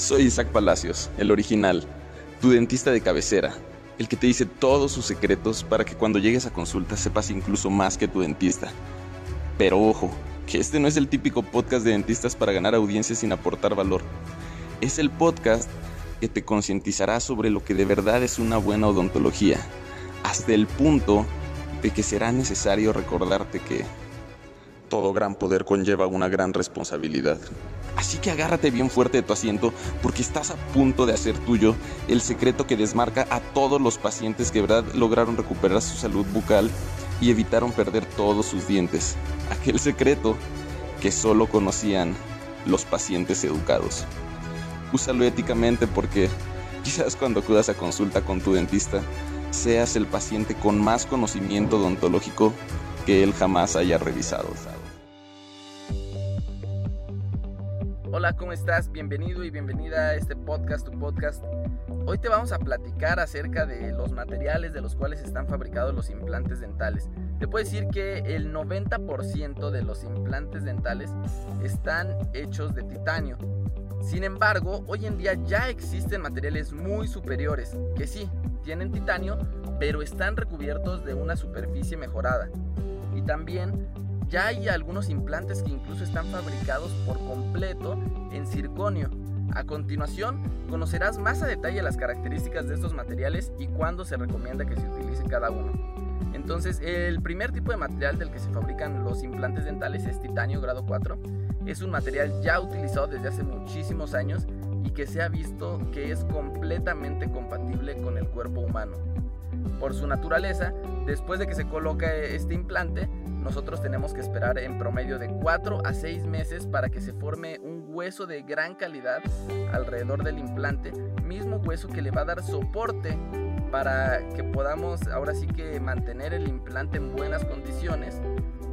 [0.00, 1.84] Soy Isaac Palacios, el original,
[2.40, 3.52] tu dentista de cabecera,
[3.98, 7.68] el que te dice todos sus secretos para que cuando llegues a consulta sepas incluso
[7.68, 8.72] más que tu dentista.
[9.58, 10.10] Pero ojo,
[10.46, 14.00] que este no es el típico podcast de dentistas para ganar audiencia sin aportar valor.
[14.80, 15.68] Es el podcast
[16.18, 19.60] que te concientizará sobre lo que de verdad es una buena odontología,
[20.22, 21.26] hasta el punto
[21.82, 23.84] de que será necesario recordarte que
[24.90, 27.38] todo gran poder conlleva una gran responsabilidad.
[27.96, 29.72] Así que agárrate bien fuerte de tu asiento
[30.02, 31.74] porque estás a punto de hacer tuyo
[32.08, 36.70] el secreto que desmarca a todos los pacientes que verdad lograron recuperar su salud bucal
[37.20, 39.16] y evitaron perder todos sus dientes.
[39.50, 40.36] Aquel secreto
[41.00, 42.14] que solo conocían
[42.66, 44.04] los pacientes educados.
[44.92, 46.28] Úsalo éticamente porque
[46.82, 49.00] quizás cuando acudas a consulta con tu dentista
[49.50, 52.52] seas el paciente con más conocimiento odontológico
[53.06, 54.48] que él jamás haya revisado.
[58.20, 58.92] Hola, ¿cómo estás?
[58.92, 61.42] Bienvenido y bienvenida a este podcast, tu podcast.
[62.04, 66.10] Hoy te vamos a platicar acerca de los materiales de los cuales están fabricados los
[66.10, 67.08] implantes dentales.
[67.38, 71.10] Te puedo decir que el 90% de los implantes dentales
[71.64, 73.38] están hechos de titanio.
[74.02, 78.28] Sin embargo, hoy en día ya existen materiales muy superiores que sí,
[78.62, 79.38] tienen titanio,
[79.78, 82.50] pero están recubiertos de una superficie mejorada.
[83.16, 83.88] Y también
[84.30, 87.98] ya hay algunos implantes que incluso están fabricados por completo
[88.32, 89.10] en circonio.
[89.52, 94.64] A continuación, conocerás más a detalle las características de estos materiales y cuándo se recomienda
[94.64, 95.72] que se utilice cada uno.
[96.32, 100.60] Entonces, el primer tipo de material del que se fabrican los implantes dentales es titanio
[100.60, 101.18] grado 4.
[101.66, 104.46] Es un material ya utilizado desde hace muchísimos años
[104.84, 108.96] y que se ha visto que es completamente compatible con el cuerpo humano.
[109.80, 110.72] Por su naturaleza,
[111.06, 113.08] después de que se coloca este implante,
[113.40, 117.58] nosotros tenemos que esperar en promedio de 4 a 6 meses para que se forme
[117.60, 119.22] un hueso de gran calidad
[119.72, 120.92] alrededor del implante,
[121.24, 123.18] mismo hueso que le va a dar soporte
[123.70, 128.20] para que podamos ahora sí que mantener el implante en buenas condiciones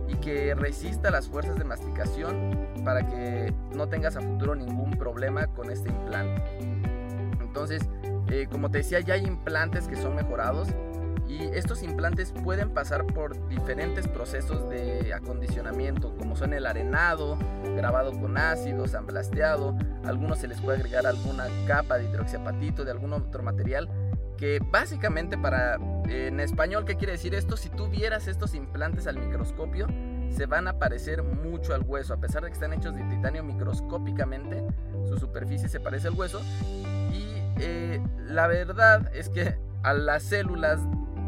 [0.07, 5.47] y que resista las fuerzas de masticación para que no tengas a futuro ningún problema
[5.47, 6.41] con este implante.
[7.41, 7.89] Entonces,
[8.29, 10.69] eh, como te decía, ya hay implantes que son mejorados
[11.27, 17.37] y estos implantes pueden pasar por diferentes procesos de acondicionamiento, como son el arenado,
[17.75, 23.13] grabado con ácido, samblasteado, algunos se les puede agregar alguna capa de hidroxiapatito, de algún
[23.13, 23.89] otro material,
[24.37, 25.77] que básicamente para,
[26.07, 27.57] en español, ¿qué quiere decir esto?
[27.57, 29.87] Si tú vieras estos implantes al microscopio,
[30.29, 33.43] se van a parecer mucho al hueso, a pesar de que están hechos de titanio
[33.43, 34.63] microscópicamente,
[35.07, 36.41] su superficie se parece al hueso,
[37.11, 40.79] y eh, la verdad es que a las células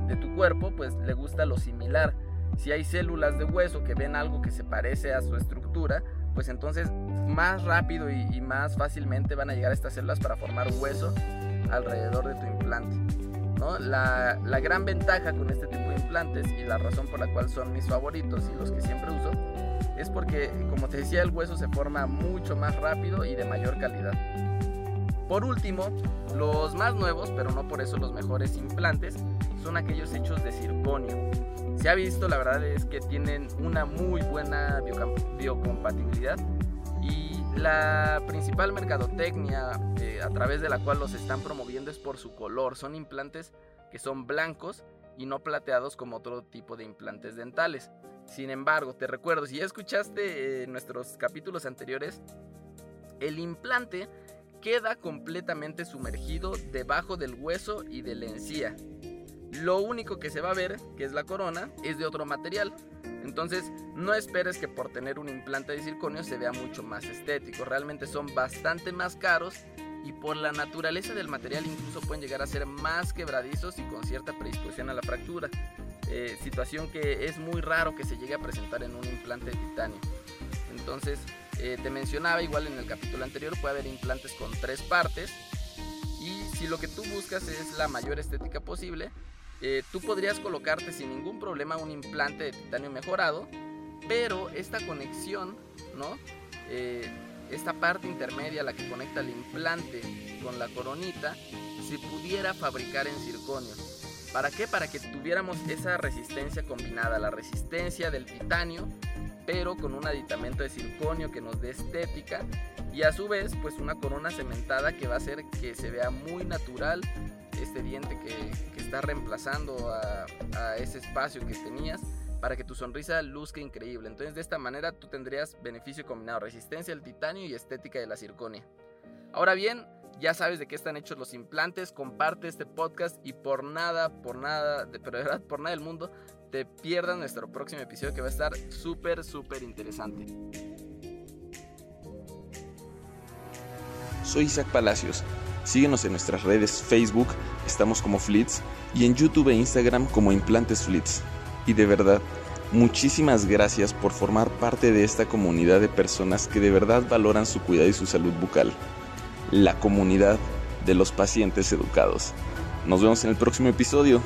[0.10, 2.14] de tu cuerpo, pues le gusta lo similar.
[2.58, 6.04] Si hay células de hueso que ven algo que se parece a su estructura,
[6.34, 11.14] pues entonces más rápido y, más fácilmente van a llegar estas células para formar hueso
[11.72, 12.98] alrededor de tu implante.
[13.60, 13.78] ¿no?
[13.78, 17.50] La, la, gran ventaja con este tipo de implantes y la razón por la cual
[17.50, 19.32] son mis favoritos y los que siempre uso
[19.98, 23.78] es porque, como te decía, el hueso se forma mucho más rápido y de mayor
[23.80, 24.14] calidad.
[25.28, 25.90] Por último,
[26.36, 29.16] los más nuevos, pero no por eso los mejores implantes,
[29.62, 31.32] son aquellos hechos de circonio.
[31.78, 34.82] Se ha visto, la verdad es que tienen una muy buena
[35.38, 36.38] biocompatibilidad
[37.02, 42.18] y la principal mercadotecnia eh, a través de la cual los están promoviendo es por
[42.18, 42.76] su color.
[42.76, 43.54] Son implantes
[43.92, 44.84] que son blancos
[45.18, 47.92] y no plateados como otro tipo de implantes dentales.
[48.26, 52.22] Sin embargo, te recuerdo, si ya escuchaste eh, nuestros capítulos anteriores,
[53.20, 54.08] el implante
[54.62, 58.76] queda completamente sumergido debajo del hueso y de la encía.
[59.52, 62.74] Lo único que se va a ver, que es la corona, es de otro material.
[63.24, 67.66] Entonces, no esperes que por tener un implante de circonio se vea mucho más estético.
[67.66, 69.56] Realmente son bastante más caros
[70.06, 74.04] y por la naturaleza del material incluso pueden llegar a ser más quebradizos y con
[74.04, 75.50] cierta predisposición a la fractura.
[76.10, 79.58] Eh, situación que es muy raro que se llegue a presentar en un implante de
[79.58, 80.00] titanio.
[80.72, 81.20] Entonces,
[81.60, 85.32] eh, te mencionaba igual en el capítulo anterior, puede haber implantes con tres partes.
[86.22, 89.12] Y si lo que tú buscas es la mayor estética posible,
[89.62, 93.48] eh, tú podrías colocarte sin ningún problema un implante de titanio mejorado,
[94.08, 95.58] pero esta conexión,
[95.96, 96.18] ¿no?
[96.70, 97.10] Eh,
[97.52, 100.02] esta parte intermedia, la que conecta el implante
[100.44, 101.36] con la coronita,
[101.88, 103.74] se pudiera fabricar en circonio.
[104.32, 104.68] ¿Para qué?
[104.68, 108.88] Para que tuviéramos esa resistencia combinada, la resistencia del titanio
[109.52, 112.46] pero con un aditamento de circonio que nos dé estética
[112.94, 116.12] y a su vez pues una corona cementada que va a hacer que se vea
[116.12, 117.02] muy natural
[117.62, 122.02] este diente que, está reemplazando a, ese espacio que tenías
[122.42, 124.08] para que tu sonrisa luzca increíble.
[124.08, 128.18] Entonces de esta manera tú tendrías beneficio combinado, resistencia al titanio y estética de la
[128.18, 128.66] circonia.
[129.32, 129.86] Ahora bien,
[130.20, 134.38] ya sabes de qué están hechos los implantes, comparte este podcast y por nada, por
[134.38, 136.12] nada, de, pero de verdad, por nada del mundo,
[136.52, 140.26] te pierdas nuestro próximo episodio que va a estar súper, súper interesante.
[144.24, 145.24] Soy Isaac Palacios.
[145.70, 147.28] Síguenos en nuestras redes Facebook,
[147.68, 148.64] estamos como Flits,
[148.96, 151.22] y en YouTube e Instagram como Implantes Flits.
[151.68, 152.24] Y de verdad,
[152.72, 157.62] muchísimas gracias por formar parte de esta comunidad de personas que de verdad valoran su
[157.62, 158.74] cuidado y su salud bucal.
[159.52, 160.40] La comunidad
[160.88, 162.34] de los pacientes educados.
[162.88, 164.24] Nos vemos en el próximo episodio.